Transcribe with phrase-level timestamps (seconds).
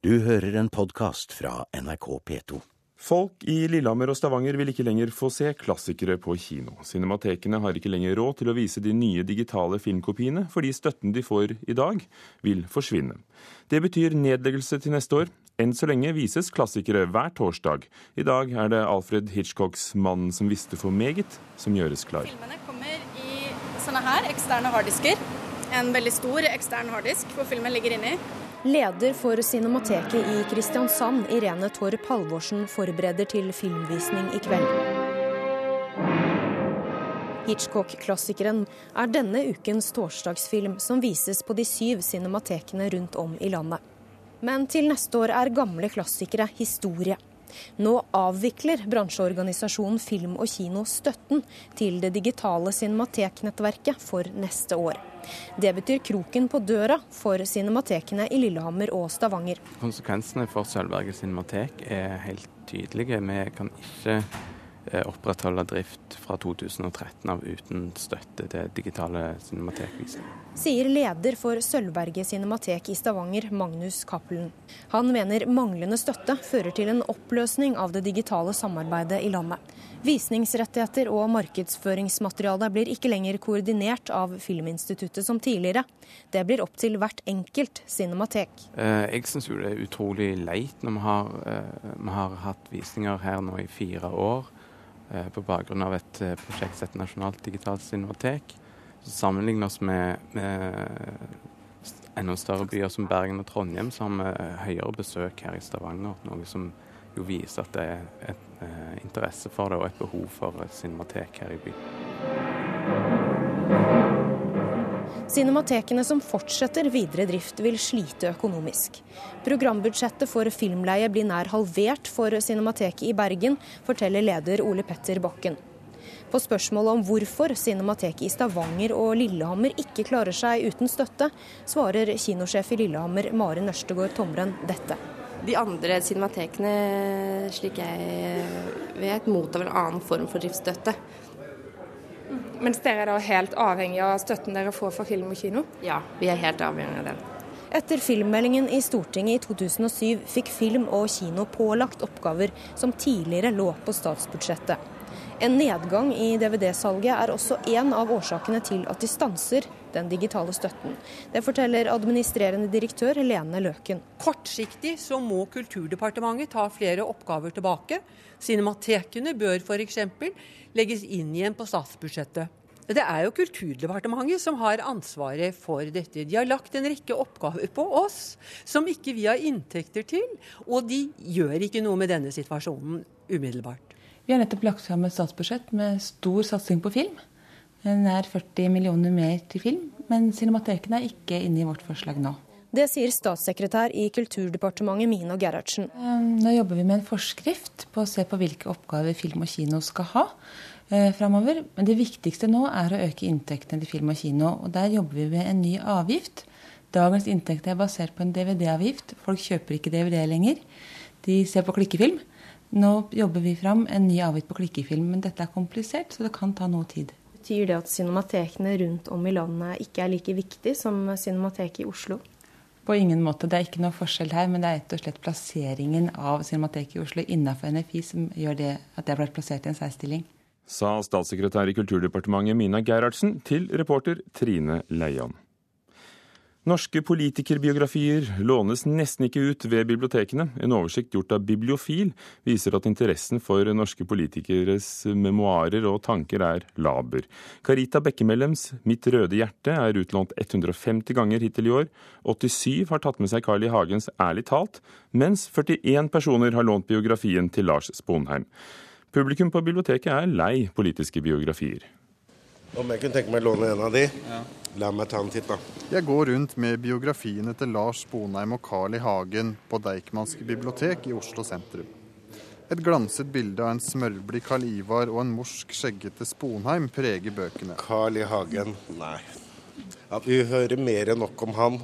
[0.00, 2.56] Du hører en podkast fra NRK P2.
[2.96, 6.78] Folk i Lillehammer og Stavanger vil ikke lenger få se klassikere på kino.
[6.88, 11.20] Cinematekene har ikke lenger råd til å vise de nye digitale filmkopiene, fordi støtten de
[11.20, 12.00] får i dag,
[12.40, 13.18] vil forsvinne.
[13.68, 15.36] Det betyr nedleggelse til neste år.
[15.60, 17.84] Enn så lenge vises klassikere hver torsdag.
[18.16, 22.24] I dag er det Alfred Hitchcocks 'Mannen som visste for meget' som gjøres klar.
[22.24, 23.52] Filmene kommer i
[23.84, 25.20] sånne her eksterne harddisker.
[25.76, 28.16] En veldig stor ekstern harddisk hvor filmen ligger inni.
[28.62, 34.66] Leder for Cinemateket i Kristiansand, Irene Torp Halvorsen, forbereder til filmvisning i kveld.
[37.46, 43.80] Hitchcock-klassikeren er denne ukens torsdagsfilm som vises på de syv cinematekene rundt om i landet.
[44.44, 47.16] Men til neste år er gamle klassikere historie.
[47.82, 51.44] Nå avvikler bransjeorganisasjonen Film og Kino støtten
[51.78, 55.00] til det digitale Cinematek-nettverket for neste år.
[55.60, 59.60] Det betyr kroken på døra for cinematekene i Lillehammer og Stavanger.
[59.82, 63.20] Konsekvensene for Sølvberget cinematek er helt tydelige.
[63.20, 64.20] Vi kan ikke
[65.06, 70.24] opprettholde drift fra 2013 av uten støtte til digitale cinematekviser.
[70.58, 74.50] Sier leder for Sølvberget cinematek i Stavanger, Magnus Cappelen.
[74.94, 79.60] Han mener manglende støtte fører til en oppløsning av det digitale samarbeidet i landet.
[80.00, 85.82] Visningsrettigheter og markedsføringsmateriale blir ikke lenger koordinert av Filminstituttet som tidligere.
[86.32, 88.64] Det blir opp til hvert enkelt cinematek.
[88.80, 92.72] Eh, jeg syns jo det er utrolig leit når vi har, eh, vi har hatt
[92.72, 94.59] visninger her nå i fire år eh,
[95.34, 98.54] på bakgrunn av et prosjekt som heter Nasjonalt digitalt cinematek.
[99.02, 100.74] Sammenlignet oss med, med
[102.14, 104.24] enda større byer som Bergen og Trondheim, så har vi
[104.66, 106.14] høyere besøk her i Stavanger.
[106.28, 106.70] Noe som
[107.16, 108.00] jo viser at det er
[108.32, 111.82] et eh, interesse for det og et behov for cinematek her i byen.
[115.30, 118.96] Cinematekene som fortsetter videre drift vil slite økonomisk.
[119.46, 123.54] Programbudsjettet for filmleie blir nær halvert for Cinemateket i Bergen,
[123.86, 125.54] forteller leder Ole Petter Bakken.
[126.32, 131.30] På spørsmålet om hvorfor Cinemateket i Stavanger og Lillehammer ikke klarer seg uten støtte,
[131.62, 134.98] svarer kinosjef i Lillehammer Maren Ørstegård Tomren dette.
[135.46, 136.74] De andre cinematekene,
[137.54, 138.50] slik jeg
[138.98, 140.98] vet, mottar vel annen form for driftsstøtte.
[142.60, 145.64] Mens dere er da helt avhengig av støtten dere får fra film og kino?
[145.84, 147.20] Ja, vi er helt avhengig av den.
[147.70, 153.70] Etter filmmeldingen i Stortinget i 2007 fikk film og kino pålagt oppgaver som tidligere lå
[153.86, 154.88] på statsbudsjettet.
[155.40, 160.54] En nedgang i DVD-salget er også en av årsakene til at de stanser den digitale
[160.56, 160.96] støtten.
[161.32, 164.02] Det forteller administrerende direktør Lene Løken.
[164.20, 168.00] Kortsiktig så må Kulturdepartementet ta flere oppgaver tilbake.
[168.40, 170.00] Cinematekene bør f.eks.
[170.76, 172.56] legges inn igjen på statsbudsjettet.
[172.90, 176.24] Det er jo Kulturdepartementet som har ansvaret for dette.
[176.26, 178.34] De har lagt en rekke oppgaver på oss
[178.66, 180.26] som ikke vi har inntekter til,
[180.66, 183.94] og de gjør ikke noe med denne situasjonen umiddelbart.
[184.26, 187.14] Vi har nettopp lagt fram et statsbudsjett med stor satsing på film.
[187.80, 192.34] Nær 40 millioner mer til film, men Cinematekene er ikke inne i vårt forslag nå.
[192.70, 195.88] Det sier statssekretær i Kulturdepartementet Mino Gerhardsen.
[195.90, 199.50] Ehm, nå jobber vi med en forskrift på å se på hvilke oppgaver film og
[199.50, 200.24] kino skal ha
[200.92, 201.64] eh, framover.
[201.74, 204.52] Men det viktigste nå er å øke inntektene til film og kino.
[204.62, 206.44] Og der jobber vi med en ny avgift.
[206.94, 209.16] Dagens inntekt er basert på en DVD-avgift.
[209.24, 210.60] Folk kjøper ikke DVD lenger.
[211.26, 212.20] De ser på klikkefilm.
[212.78, 216.36] Nå jobber vi fram en ny avgift på klikkefilm, men dette er komplisert, så det
[216.36, 217.10] kan ta noe tid.
[217.40, 221.88] Betyr det at cinematekene rundt om i landet ikke er like viktig som Cinemateket i
[221.88, 222.18] Oslo?
[222.84, 223.48] På ingen måte.
[223.48, 226.98] Det er ikke noe forskjell her, men det er rett og slett plasseringen av Cinemateket
[226.98, 230.26] i Oslo innenfor NFI som gjør det at det har blitt plassert i en særstilling.
[230.68, 235.32] Sa statssekretær i Kulturdepartementet Mina Gerhardsen til reporter Trine Leian.
[236.68, 240.44] Norske politikerbiografier lånes nesten ikke ut ved bibliotekene.
[240.60, 242.10] En oversikt gjort av Bibliofil
[242.44, 247.24] viser at interessen for norske politikeres memoarer og tanker er laber.
[247.64, 251.88] Carita Bekkemellems 'Mitt røde hjerte' er utlånt 150 ganger hittil i år.
[252.28, 253.72] 87 har tatt med seg Carl I.
[253.72, 254.82] Hagens 'Ærlig talt',
[255.14, 258.44] mens 41 personer har lånt biografien til Lars Sponheim.
[259.12, 261.99] Publikum på biblioteket er lei politiske biografier.
[262.78, 264.04] Om jeg kunne tenke meg å låne en av de?
[264.06, 264.40] Ja.
[264.78, 265.56] La meg ta en titt, da.
[265.90, 269.00] Jeg går rundt med biografiene til Lars Sponheim og Carl I.
[269.02, 271.88] Hagen på Deichmanske bibliotek i Oslo sentrum.
[272.70, 277.74] Et glanset bilde av en smørblid Karl Ivar og en morsk, skjeggete Sponheim preger bøkene.
[277.82, 278.22] Carl I.
[278.30, 279.16] Hagen, nei.
[280.06, 281.80] Ja, vi hører mer enn nok om han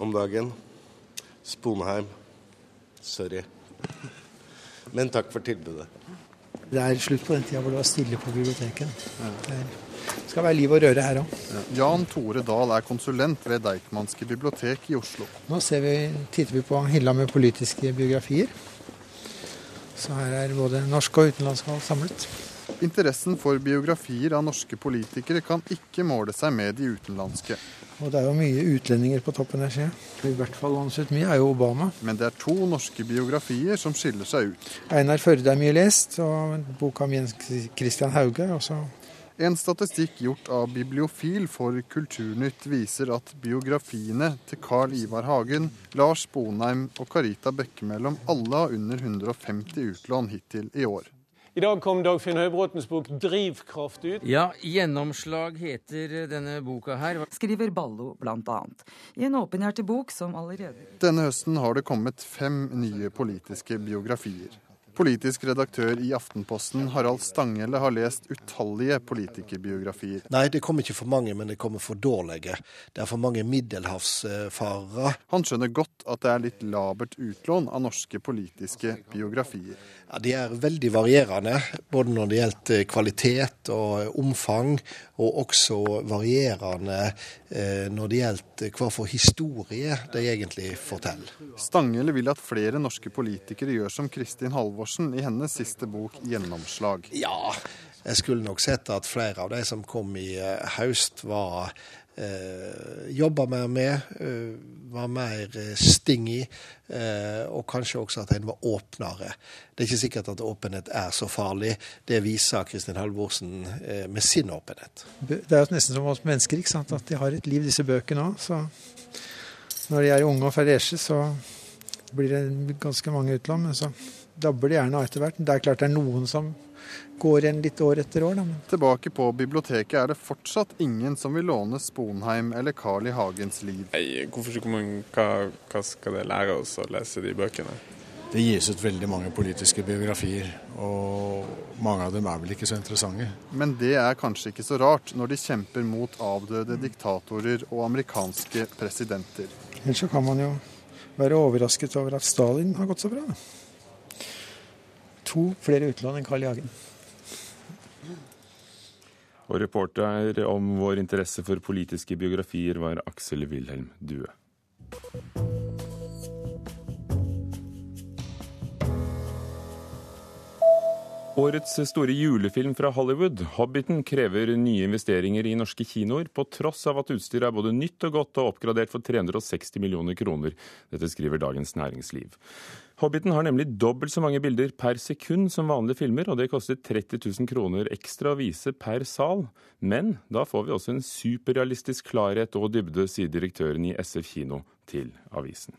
[0.00, 0.54] om dagen.
[1.44, 2.08] Sponheim,
[3.04, 3.44] sorry.
[4.96, 5.90] Men takk for tilbudet.
[6.70, 9.04] Det er slutt på den tida hvor det var stille på biblioteket.
[9.22, 9.58] Ja.
[10.06, 11.34] Det skal være liv og røre her òg.
[11.76, 15.26] Jan Tore Dahl er konsulent ved Deichmanske bibliotek i Oslo.
[15.50, 15.94] Nå vi,
[16.34, 18.50] titter vi på hylla med politiske biografier.
[19.96, 22.28] Så her er både norske og utenlandske samlet.
[22.84, 27.56] Interessen for biografier av norske politikere kan ikke måle seg med de utenlandske.
[28.04, 30.32] Og det er jo mye utlendinger på toppen her, ser jeg.
[30.32, 31.88] I hvert fall ansett mye er jo Obama.
[32.04, 34.68] Men det er to norske biografier som skiller seg ut.
[34.92, 37.32] Einar Førde er mye lest, og boka om Jens
[37.78, 38.50] Christian Hauge.
[38.58, 38.82] Også.
[39.36, 46.24] En statistikk gjort av Bibliofil for Kulturnytt viser at biografiene til Carl Ivar Hagen, Lars
[46.32, 51.15] Bonheim og Carita Bekkemellom alle har under 150 utlån hittil i år.
[51.56, 54.24] I dag kom Dagfinn Høybråtens bok 'Drivkraft' ut.
[54.28, 57.22] Ja, 'Gjennomslag' heter denne boka her.
[57.32, 58.84] Skriver Ballo, blant annet.
[59.16, 64.52] I en åpenhjertig som allerede Denne høsten har det kommet fem nye politiske biografier.
[64.96, 70.22] Politisk redaktør i Aftenposten, Harald Stanghelle, har lest utallige politikerbiografier.
[70.32, 72.56] Nei, det kommer ikke for mange, men det kommer for dårlige.
[72.96, 75.12] Det er for mange middelhavsfarere.
[75.34, 79.76] Han skjønner godt at det er litt labert utlån av norske politiske biografier.
[80.06, 81.58] Ja, De er veldig varierende,
[81.92, 84.78] både når det gjelder kvalitet og omfang,
[85.20, 87.02] og også varierende
[87.50, 91.36] eh, når det gjelder hva for historie de egentlig forteller.
[91.60, 97.10] Stanghelle vil at flere norske politikere gjør som Kristin Halvorsen i hennes siste bok 'Gjennomslag'.
[97.12, 97.52] Ja,
[98.06, 101.72] jeg skulle nok sett at flere av de som kom i eh, høst, var
[102.16, 104.52] eh, jobba mer med, eh,
[104.94, 106.40] var mer eh, sting i,
[106.88, 109.32] eh, og kanskje også at en var åpnere.
[109.74, 111.74] Det er ikke sikkert at åpenhet er så farlig.
[112.06, 115.06] Det viser Kristin Halvorsen eh, med sin åpenhet.
[115.26, 116.94] Det er jo nesten som oss mennesker, ikke sant?
[116.94, 118.38] at de har et liv, disse bøkene òg.
[118.38, 118.62] Så
[119.90, 121.24] når de er unge og ferdige, så
[122.14, 123.66] blir det ganske mange utlån.
[123.66, 123.90] Men så
[124.36, 125.40] dabber de gjerne av etter hvert.
[125.40, 126.52] Det er klart det er noen som
[127.18, 128.38] går igjen litt år etter år.
[128.38, 128.44] Da.
[128.70, 133.14] Tilbake på biblioteket er det fortsatt ingen som vil låne Sponheim eller Carl I.
[133.16, 133.86] Hagens liv.
[133.94, 135.28] Nei, hvorfor skal man, hva,
[135.72, 137.76] hva skal det lære oss å lese de bøkene?
[138.32, 140.48] Det gis ut veldig mange politiske biografier,
[140.82, 143.28] og mange av dem er vel ikke så interessante.
[143.54, 148.66] Men det er kanskje ikke så rart når de kjemper mot avdøde diktatorer og amerikanske
[148.76, 149.46] presidenter.
[149.84, 150.50] Ellers så kan man jo
[151.16, 153.22] være overrasket over at Stalin har gått så bra.
[155.36, 156.48] To flere utlån enn Carl I.
[156.48, 156.70] Hagen.
[159.52, 164.24] Og reporter om vår interesse for politiske biografier var Aksel Wilhelm Due.
[171.36, 177.02] Årets store julefilm fra Hollywood, 'Hobbiten', krever nye investeringer i norske kinoer, på tross av
[177.02, 180.56] at utstyret er både nytt og godt og oppgradert for 360 millioner kroner.
[180.88, 182.32] Dette skriver Dagens Næringsliv.
[182.96, 186.78] 'Hobbiten' har nemlig dobbelt så mange bilder per sekund som vanlige filmer, og det koster
[186.80, 189.44] 30 000 kroner ekstra å vise per sal.
[189.80, 194.64] Men da får vi også en superrealistisk klarhet og dybde, sier direktøren i SF kino
[194.88, 195.76] til avisen.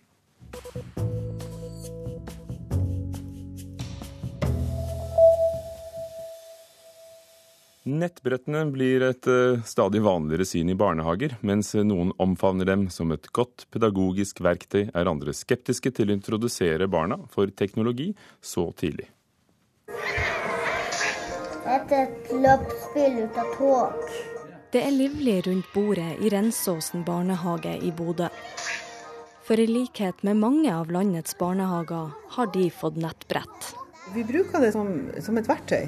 [7.88, 13.30] Nettbrettene blir et uh, stadig vanligere syn i barnehager, mens noen omfavner dem som et
[13.32, 18.10] godt pedagogisk verktøy, er andre skeptiske til å introdusere barna for teknologi
[18.44, 19.08] så tidlig.
[21.68, 21.94] Et
[22.36, 24.12] løpsspill ut av tog.
[24.76, 28.28] Det er livlig rundt bordet i Rensåsen barnehage i Bodø.
[29.48, 33.72] For i likhet med mange av landets barnehager har de fått nettbrett.
[34.12, 34.92] Vi bruker det som,
[35.24, 35.88] som et verktøy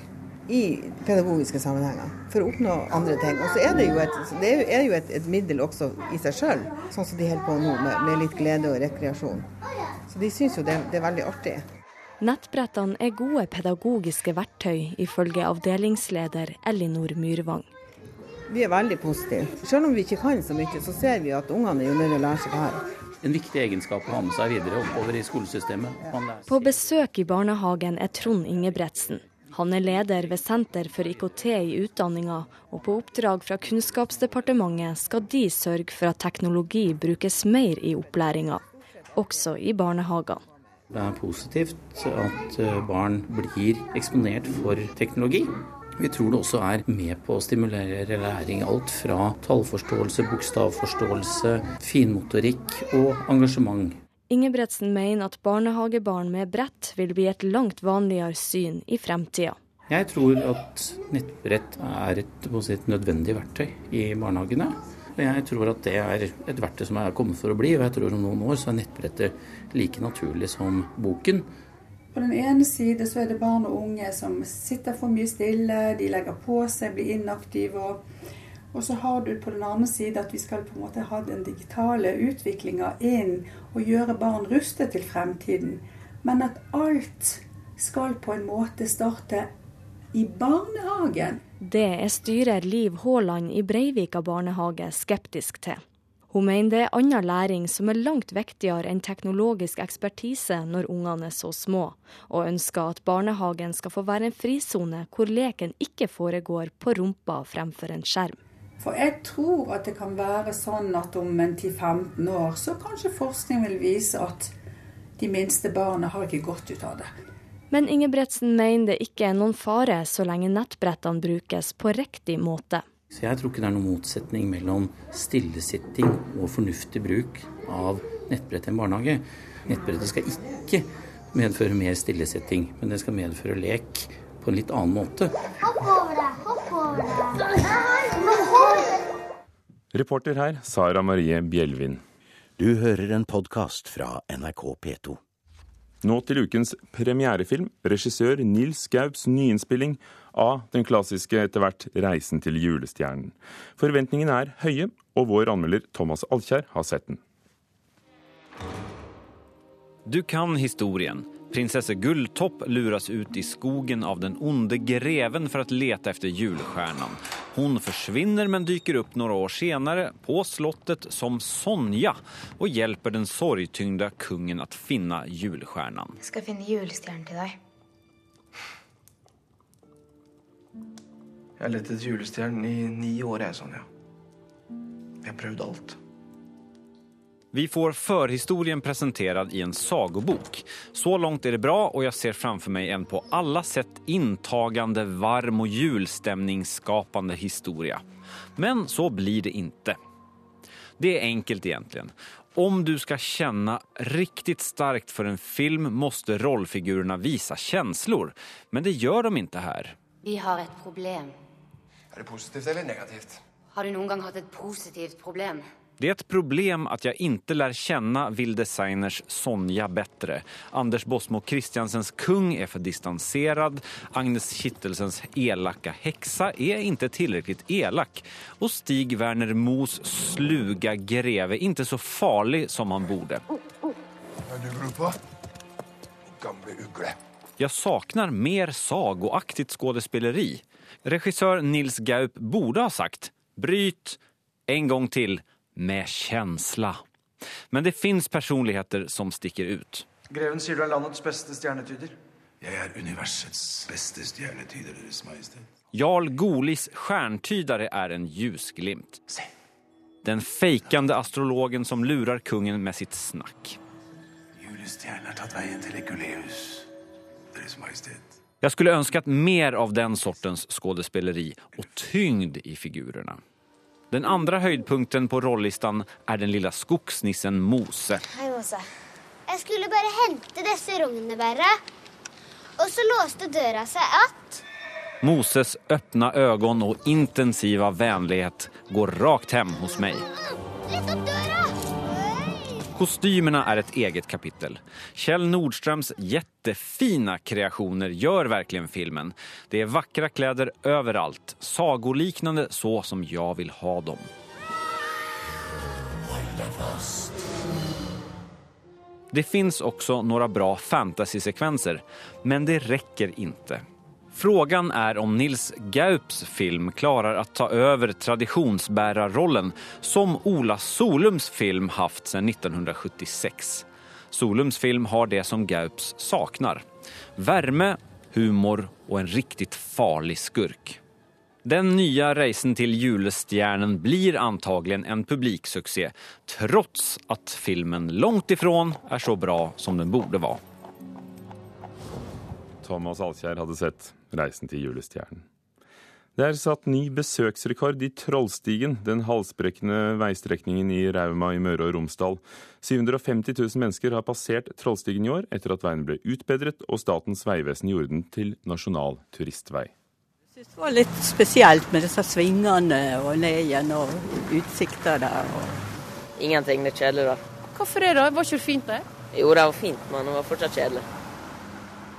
[0.50, 3.38] i pedagogiske sammenhenger for å oppnå andre ting.
[3.38, 6.38] Og så er det jo et, det er jo et, et middel også i seg
[6.40, 6.64] sjøl,
[6.94, 9.44] sånn som de holder på nå med, med, litt glede og rekreasjon.
[10.10, 11.58] Så de syns jo det, det er veldig artig.
[12.26, 17.64] Nettbrettene er gode pedagogiske verktøy, ifølge avdelingsleder Ellinor Myrvang.
[18.50, 19.46] Vi er veldig positive.
[19.64, 22.10] Selv om vi ikke kan så mye, så ser vi at ungene er jo nødt
[22.10, 22.80] til å lære seg det her.
[23.20, 26.06] En viktig egenskap å ha med seg videre oppover i skolesystemet.
[26.48, 29.20] På besøk i barnehagen er Trond Ingebretsen.
[29.58, 35.26] Han er leder ved Senter for IKT i utdanninga, og på oppdrag fra Kunnskapsdepartementet skal
[35.32, 38.60] de sørge for at teknologi brukes mer i opplæringa,
[39.18, 40.40] også i barnehagene.
[40.90, 45.44] Det er positivt at eh, barn blir eksponert for teknologi.
[46.00, 48.64] Vi tror det også er med på å stimulere læring.
[48.66, 51.52] Alt fra tallforståelse, bokstavforståelse,
[51.86, 53.92] finmotorikk og engasjement.
[54.30, 59.56] Ingebretsen mener at barnehagebarn med brett vil bli et langt vanligere syn i fremtida.
[59.90, 64.68] Jeg tror at nettbrett er et, et, nødvendig verktøy i barnehagene.
[65.16, 67.72] Og jeg tror at det er et verktøy som er kommet for å bli.
[67.74, 71.42] Og jeg tror om noen år så er nettbrettet like naturlig som boken.
[72.14, 75.96] På den ene side så er det barn og unge som sitter for mye stille,
[75.98, 77.82] de legger på seg, blir inaktive.
[77.82, 78.30] Og,
[78.74, 81.22] og så har du på den andre side at vi skal på en måte ha
[81.26, 85.80] den digitale utviklinga inn og gjøre barn rustet til fremtiden.
[86.24, 87.40] Men at alt
[87.80, 89.48] skal på en måte starte
[90.14, 91.40] i barnehagen.
[91.60, 95.80] Det er styrer Liv Haaland i Breivika barnehage skeptisk til.
[96.30, 101.26] Hun mener det er annen læring som er langt viktigere enn teknologisk ekspertise når ungene
[101.32, 101.88] er så små,
[102.30, 107.42] og ønsker at barnehagen skal få være en frisone hvor leken ikke foregår på rumpa
[107.50, 108.38] fremfor en skjerm.
[108.80, 113.12] For jeg tror at det kan være sånn at om en 10-15 år så kanskje
[113.12, 114.52] forskning vil vise at
[115.20, 117.10] de minste barna har ikke godt ut av det.
[117.70, 122.82] Men Ingebretsen mener det ikke er noen fare så lenge nettbrettene brukes på riktig måte.
[123.10, 126.10] Så jeg tror ikke det er noen motsetning mellom stillesitting
[126.40, 129.20] og fornuftig bruk av nettbrett i en barnehage.
[129.70, 130.84] Nettbrettet skal ikke
[131.38, 134.06] medføre mer stillesitting, men det skal medføre lek
[134.40, 135.30] på en litt annen måte.
[135.62, 136.30] Hopp over det!
[136.48, 137.99] Hopp over det!
[139.92, 141.96] Reporter her, Sara Marie Bjelvin.
[142.58, 145.16] Du hører en podkast fra NRK P2.
[146.06, 149.96] Nå til ukens premierefilm, regissør Nils Gaups nyinnspilling
[150.38, 153.34] av den klassiske etter hvert Reisen til julestjernen.
[153.82, 157.18] Forventningene er høye, og vår anmelder Thomas Alkjær har sett den.
[160.06, 161.26] Du kan historien.
[161.50, 167.18] Prinsesse Gulltopp luras ut i skogen av den onde greven for å lete efter julstjärnan.
[167.60, 172.16] Hon försvinner men dyker upp några år senare på slottet som Sonja
[172.58, 176.14] och hjälper den sorgtyngda kungen att finna julstjärnan.
[176.16, 177.58] Jeg skal finne julestjernen til deg.
[181.58, 183.84] Jeg har lett etter julestjernen i ni år, jeg, Sonja.
[185.20, 185.98] Jeg har prøvd alt.
[187.52, 190.64] Vi får förhistorien presenterad i en sagobok.
[190.94, 195.08] Så langt er det bra og jeg ser framfor meg en på alle sett inntagende,
[195.18, 198.02] varm og julstämningsskapande historia.
[198.56, 199.96] Men så blir det ikke.
[201.02, 202.06] Det er enkelt egentlig.
[202.54, 203.80] Om du skal kjenne
[204.14, 208.34] riktig starkt for en film måste rollfigurerna vise känslor.
[208.70, 209.96] Men det gjør de ikke her.
[210.22, 211.34] Vi har et problem.
[212.14, 213.40] Er det positivt eller negativt?
[213.74, 215.64] Har du noen gang hatt et positivt problem?
[216.02, 220.42] Det är ett problem att jag inte lär känna Vill Designers Sonja bättre.
[220.72, 223.82] Anders Bosmo Christiansens kung är för distanserad.
[224.14, 228.24] Agnes Kittelsens elaka häxa är inte tillräckligt elak.
[228.60, 233.36] Och Stig Werner Mos sluga greve inte så farlig som han borde.
[233.36, 233.40] Er
[234.64, 235.14] du gror på?
[236.42, 237.14] Gamle ugle.
[237.58, 240.62] Jag saknar mer sagoaktigt skådespeleri.
[241.04, 244.20] Regissör Nils Gaup borde ha sagt bryt
[244.66, 245.42] en gång till
[245.80, 246.96] med känsla.
[247.70, 250.08] Men det fins personligheter som sticker ut.
[250.30, 252.12] Greven sier du er landets beste stjernetyder.
[252.60, 255.64] Jeg er universets beste stjernetyder, Deres Majestet.
[255.96, 259.22] Jarl Golis stjärntydare er en ljusglimt.
[260.26, 263.78] Den fejkande astrologen som lurar kungen med sitt snakk.
[264.60, 266.60] Julestjernen har tatt veien til Ekuleus,
[267.56, 268.42] Deres Majestet.
[268.60, 273.40] Jeg skulle ønsket mer av den sortens skådespeleri og tyngd i figurerna.
[274.10, 278.18] Den andre høydepunkten på rollistan er den lilla skogsnissen Mose.
[278.40, 278.80] Hei, Mose.
[279.50, 281.70] Jeg skulle bare hente disse rognebæra.
[282.80, 284.64] Og så låste døra seg att.
[285.22, 290.16] Moses öppna øyne og intensiva vänlighet går rakt hjem hos mig.
[293.00, 294.80] Litt er et Kostymerna eget kapitel.
[295.14, 299.34] Kjell Nordströms jättefina kreationer gör verkligen filmen.
[299.70, 304.18] Det är vackra kläder överallt, sagoliknande så som jag vill ha dem.
[309.32, 312.04] Det finns också några bra fantasysekvenser,
[312.44, 313.82] men det räcker inte.
[314.34, 319.72] Frågan är om Nils Gaups film klarar att ta över traditionsbärarrollen
[320.02, 323.86] som Ola Solums film haft sedan 1976.
[324.30, 326.84] Solums film har det som Gaups saknar.
[327.36, 327.98] Värme,
[328.34, 331.00] humor och en riktigt farlig skurk.
[331.64, 336.14] Den nye Reisen til julestjernen blir antagligen en publiksuksess,
[336.48, 340.58] trots at filmen langt ifrån er så bra som den borde være.
[342.88, 345.46] Thomas Alkjær hadde sett 'Reisen til julestjernen'.
[346.40, 351.98] Det er satt ny besøksrekord i Trollstigen, den halsbrekkende veistrekningen i Rauma i Møre og
[351.98, 352.38] Romsdal.
[352.80, 357.44] 750 000 mennesker har passert Trollstigen i år, etter at veien ble utbedret og Statens
[357.44, 359.90] vegvesen gjorde den til nasjonal turistvei.
[360.56, 364.16] Det var litt spesielt med disse svingene og ned igjen og
[364.56, 365.54] utsikter der.
[365.60, 365.70] Og...
[366.40, 366.88] Ingenting.
[366.88, 367.68] Det er kjedelig, da.
[367.76, 368.30] Hvorfor det, da?
[368.32, 369.04] Var ikke det fint, det?
[369.40, 371.04] Jo, det var fint, men det var fortsatt kjedelig.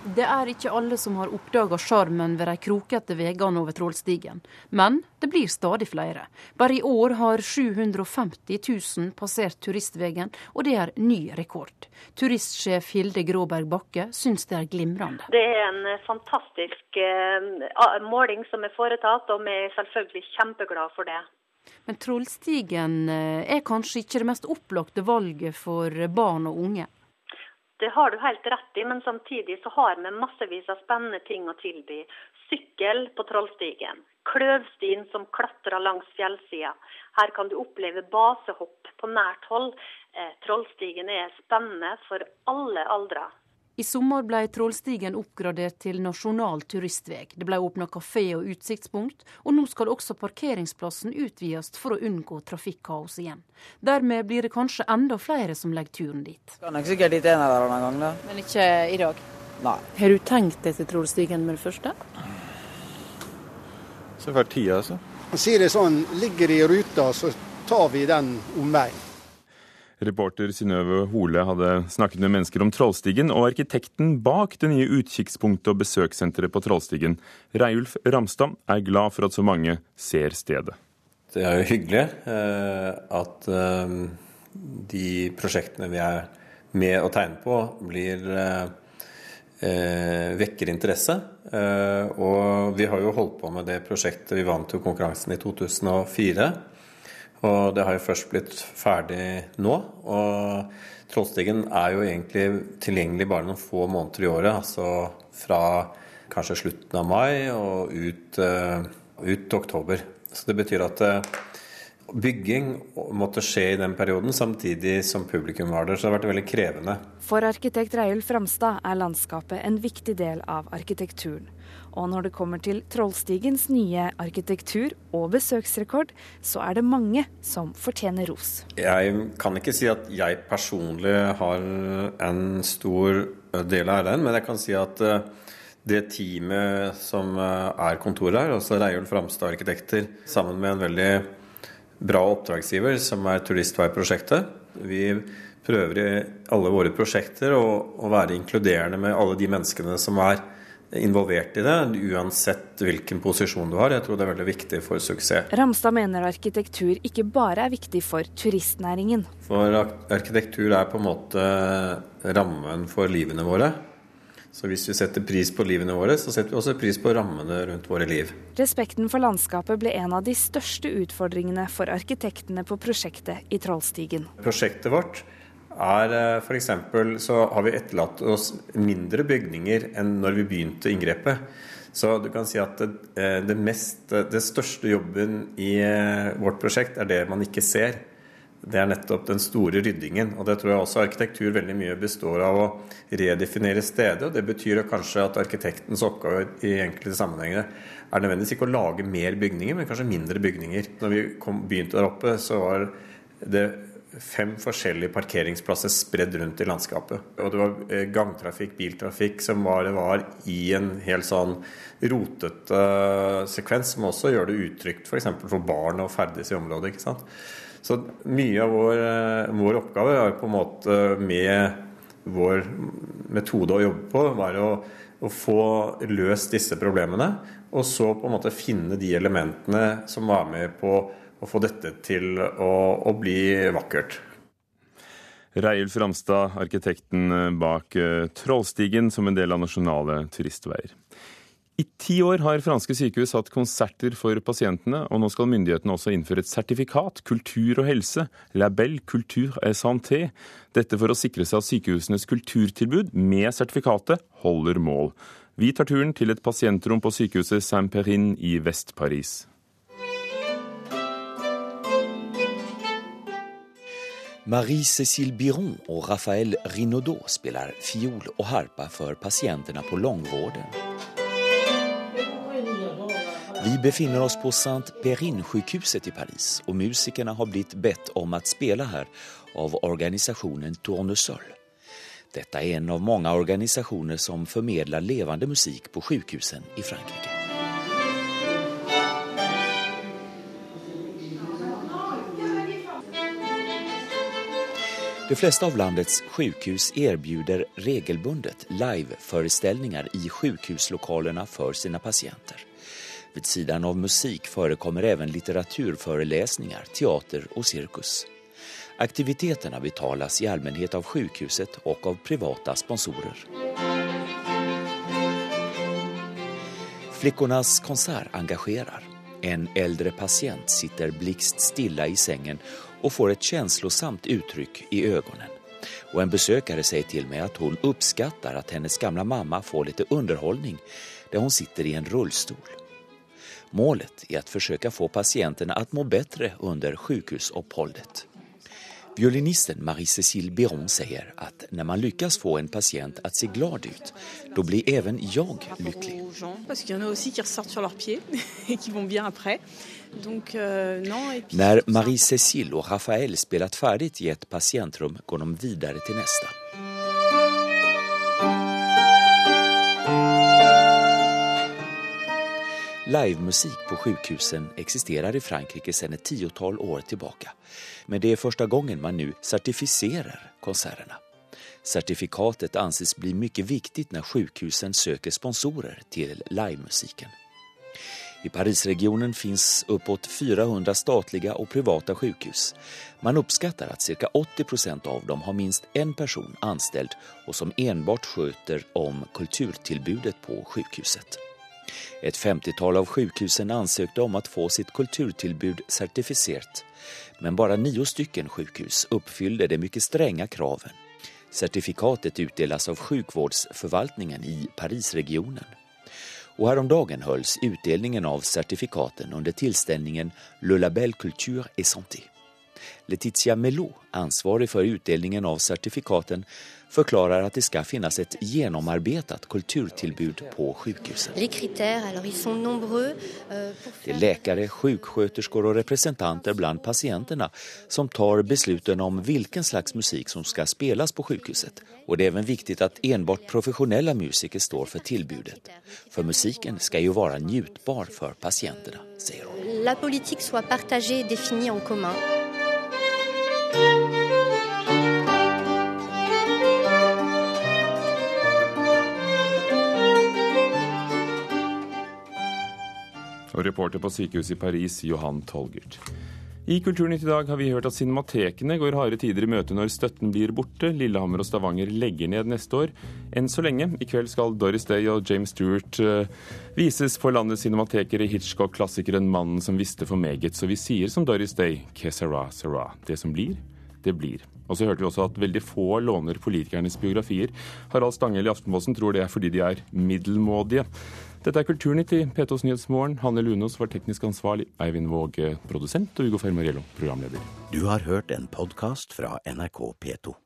[0.01, 4.39] Det er ikke alle som har oppdaga sjarmen ved de krokete veiene over Trollstigen,
[4.73, 6.23] men det blir stadig flere.
[6.57, 8.63] Bare i år har 750
[8.97, 11.91] 000 passert turistveien, og det er ny rekord.
[12.17, 15.29] Turistsjef Hilde Gråberg Bakke syns det er glimrende.
[15.37, 21.11] Det er en fantastisk eh, måling som er foretatt, og vi er selvfølgelig kjempeglade for
[21.11, 21.21] det.
[21.85, 26.89] Men Trollstigen eh, er kanskje ikke det mest opplagte valget for barn og unge?
[27.81, 31.49] Det har du helt rett i, men samtidig så har vi massevis av spennende ting
[31.49, 32.03] å tilby.
[32.51, 34.03] Sykkel på Trollstigen.
[34.29, 36.75] Kløvstien som klatrer langs fjellsida.
[37.17, 39.73] Her kan du oppleve basehopp på nært hold.
[40.13, 43.25] Eh, Trollstigen er spennende for alle aldre.
[43.81, 47.23] I sommer ble Trollstigen oppgradert til nasjonal turistvei.
[47.33, 52.43] Det ble åpna kafé og utsiktspunkt, og nå skal også parkeringsplassen utvides for å unngå
[52.51, 53.41] trafikkaos igjen.
[53.81, 56.59] Dermed blir det kanskje enda flere som legger turen dit.
[56.61, 58.15] Kan nok sikkert dit en eller annen gang, da.
[58.29, 59.25] Men ikke i dag?
[59.65, 59.77] Nei.
[60.03, 61.97] Har du tenkt deg til Trollstigen med det første?
[64.21, 65.01] Så får tida, altså.
[65.41, 67.33] Sier det sånn, ligger det i ruta, så
[67.71, 69.07] tar vi den omveien.
[70.01, 75.75] Reporter Synnøve Hole hadde snakket med mennesker om Trollstigen, og arkitekten bak det nye utkikkspunktet
[75.75, 77.19] og besøkssenteret på Trollstigen,
[77.53, 80.77] Reiulf Ramstad, er glad for at så mange ser stedet.
[81.31, 82.91] Det er jo hyggelig eh,
[83.21, 83.97] at eh,
[84.91, 86.25] de prosjektene vi er
[86.81, 88.67] med å tegne på, blir eh,
[90.41, 91.19] vekker interesse.
[91.51, 96.47] Og vi har jo holdt på med det prosjektet vi vant til konkurransen i 2004.
[97.47, 99.23] Og det har jo først blitt ferdig
[99.63, 99.77] nå.
[100.05, 102.45] Og Trollstigen er jo egentlig
[102.85, 104.61] tilgjengelig bare noen få måneder i året.
[104.61, 104.87] Altså
[105.41, 105.63] fra
[106.31, 108.85] kanskje slutten av mai og ut, uh,
[109.25, 110.05] ut oktober.
[110.31, 111.33] Så det betyr at uh,
[112.15, 112.73] bygging
[113.17, 115.97] måtte skje i den perioden, samtidig som publikum var der.
[115.97, 116.97] Så det har vært veldig krevende.
[117.25, 121.49] For arkitekt Reiulf Ramstad er landskapet en viktig del av arkitekturen.
[121.99, 126.13] Og når det kommer til Trollstigens nye arkitektur og besøksrekord,
[126.43, 128.65] så er det mange som fortjener ros.
[128.79, 131.67] Jeg kan ikke si at jeg personlig har
[132.27, 133.25] en stor
[133.67, 135.27] del av æren, men jeg kan si at eh,
[135.91, 141.13] det teamet som eh, er kontoret her, altså Reiulf Ramstad Arkitekter, sammen med en veldig
[142.01, 144.49] bra oppdragsgiver, som er Turistveiprosjektet.
[144.89, 145.05] Vi
[145.67, 146.09] prøver i
[146.55, 147.65] alle våre prosjekter å,
[148.01, 150.41] å være inkluderende med alle de menneskene som er
[150.99, 151.77] involvert i det,
[152.11, 153.93] uansett hvilken posisjon du har.
[153.95, 155.53] Jeg tror det er veldig viktig for suksess.
[155.55, 159.23] Ramstad mener arkitektur ikke bare er viktig for turistnæringen.
[159.47, 159.77] For
[160.11, 161.47] arkitektur er på en måte
[162.35, 163.71] rammen for livene våre.
[164.51, 167.61] Så hvis vi setter pris på livene våre, så setter vi også pris på rammene
[167.69, 168.33] rundt våre liv.
[168.59, 174.27] Respekten for landskapet ble en av de største utfordringene for arkitektene på prosjektet i Trollstigen.
[174.43, 175.23] Prosjektet vårt
[175.81, 176.71] er eh, f.eks.
[177.23, 181.47] så har vi etterlatt oss mindre bygninger enn når vi begynte inngrepet.
[181.95, 186.59] Så du kan si at det, eh, det, mest, det største jobben i eh, vårt
[186.63, 188.03] prosjekt er det man ikke ser.
[188.61, 190.35] Det er nettopp den store ryddingen.
[190.37, 192.67] Og det tror jeg også arkitektur veldig mye består av å
[193.09, 194.27] redefinere stedet.
[194.27, 197.65] og Det betyr kanskje at arkitektens oppgave i enkelte sammenhenger
[198.11, 200.91] er nødvendigvis ikke å lage mer bygninger, men kanskje mindre bygninger.
[201.01, 202.91] Når vi kom, begynte der oppe, så var
[203.41, 203.65] det
[204.11, 207.31] fem forskjellige parkeringsplasser spredd rundt i landskapet.
[207.39, 211.57] Og det var eh, gangtrafikk, biltrafikk, som var, var i en helt sånn
[212.11, 212.83] rotete
[213.49, 215.31] sekvens, som også gjør det utrygt f.eks.
[215.31, 216.93] For, for barn å ferdes i området.
[216.93, 217.25] ikke sant?
[217.83, 217.97] Så
[218.29, 221.87] mye av vår, eh, vår oppgave er på en måte med
[222.25, 222.65] vår
[223.33, 224.71] metode å jobbe på, var å,
[225.21, 225.63] å få
[226.11, 227.31] løst disse problemene.
[227.71, 230.95] Og så på en måte finne de elementene som var med på
[231.41, 232.73] å få dette til å,
[233.07, 234.19] å bli vakkert.
[235.61, 240.93] Reiulf Ramstad, arkitekten bak eh, Trollstigen som en del av nasjonale turistveier.
[241.81, 246.13] I ti år har franske sykehus hatt konserter for pasientene, og nå skal myndighetene også
[246.13, 250.27] innføre et sertifikat, kultur og helse, label culture et santé.
[250.77, 255.15] Dette for å sikre seg at sykehusenes kulturtilbud med sertifikatet holder mål.
[255.57, 259.47] Vi tar turen til et pasientrom på sykehuset Saint-Perrin i Vest-Paris.
[264.51, 270.90] Marie-Cécile Biron og Rafael Rinaudot spiller fiol og harpa for pasientene på långvården.
[273.65, 278.85] Vi befinner oss på Saint-Perrin-sjukhuset i Paris och musikerna har blivit bett om att spela
[278.85, 279.09] här
[279.55, 281.43] av organisationen Tournesol.
[282.35, 287.31] Detta är en av många organisationer som förmedlar levande musik på sjukhusen i Frankrike.
[295.29, 302.70] De fleste av landets sjukhus erbjuder regelbundet liveforestillinger i sjukhuslokalene for sine pasienter.
[303.35, 308.27] Ved siden av musikk forekommer även litteraturforelesninger, teater og sirkus.
[308.99, 313.47] Aktiviteterna betalas i allmänhet av sjukhuset og av privata sponsorer.
[317.13, 319.05] Flickornas konsert engagerar.
[319.43, 322.59] En äldre patient sitter blixtstilla i sengen
[323.03, 325.49] og får et känslosamt uttrykk i ögonen.
[326.13, 330.05] Og en besøkare sier til meg at hun uppskattar at hennes gamla mamma får litt
[330.11, 330.77] underholdning
[331.33, 332.80] der hun sitter i en rullstol.
[333.71, 338.27] Målet er å forsøke få pasientene å må bedre under sjukhusoppholdet.
[339.17, 344.13] Violinisten Marie-Cécile Biron sier at når man lykkes få en pasient å se glad ut,
[344.57, 346.23] då blir även jeg lycklig.
[351.63, 356.60] Når Marie-Cécile og Rafael spelat ferdig i et patientrum går de videre til neste.
[363.11, 367.51] Livemusikk på sjukhusen eksisterer i Frankrike sedan et tiotall år tilbake.
[368.07, 371.19] Men det er første gangen man nå sertifiserer konserterna.
[371.83, 377.35] Certifikatet anses bli mye viktig når sjukhusen søker sponsorer til livemusikken.
[378.47, 382.75] I Parisregionen finns uppåt 400 statlige og private sjukhus.
[383.27, 384.31] Man uppskattar at ca.
[384.39, 387.19] 80% av dem har minst en person anställd
[387.49, 391.50] og som enbart sköter om kulturtilbudet på sjukhuset.
[392.23, 396.85] Et femtiotal av sjukhusen ansøkte om å få sitt kulturtilbud sertifisert,
[397.41, 400.93] Men bare nio stycken sjukhus uppfyllde de mye strenge kraven.
[401.51, 405.65] Certifikatet utdelas av sjukvårdsforvaltningen i Parisregionen.
[406.59, 412.30] Og häromdagen hölls utdelningen av certifikaten under tillställningen Le Label Culture et Santé.
[413.11, 416.45] Letizia Melo, ansvarig for utdelningen av sertifikaten,
[416.91, 421.37] forklarer at det skal finnes et gjennomarbeidet kulturtilbud på sykehuset.
[421.37, 421.43] Euh,
[424.05, 427.51] det er leger, sykepleiere og representanter blant pasientene
[427.89, 431.85] som tar besluten om hvilken slags musikk som skal spilles på sykehuset.
[432.09, 435.71] Og det er også viktig at enbart profesjonelle musikere står for tilbudet.
[436.11, 439.63] For musikken skal jo være njutbar for pasientene, sier hun.
[439.87, 442.40] La politikk soit partagée définie en commun.
[453.61, 455.99] Og reporter på sykehuset i Paris, Johan Tolgert.
[456.71, 459.91] I Kulturnytt i dag har vi hørt at cinematekene går harde tider i møte når
[459.93, 460.93] støtten blir borte.
[460.97, 462.95] Lillehammer og Stavanger legger ned neste år.
[463.37, 463.91] Enn så lenge.
[464.01, 466.31] I kveld skal Doris Day og James Stewart uh,
[466.79, 470.55] vises for landets cinemateker i Hitchcock-klassikeren 'Mannen som visste for meget'.
[470.57, 472.93] Så vi sier som Doris Day, que sera, sera.
[473.05, 473.59] Det som blir,
[474.05, 474.47] det blir.
[474.71, 477.51] Og så hørte vi også at veldig få låner politikernes biografier.
[477.93, 480.87] Harald Stanghell i Aftenposten tror det er fordi de er middelmådige.
[481.41, 483.15] Dette er Kulturnytt i P2s Nyhetsmorgen.
[483.23, 487.41] Hanne Lunås var teknisk ansvarlig, Eivind Våge produsent og Ugo Fermariello programleder.
[487.73, 490.37] Du har hørt en podkast fra NRK P2.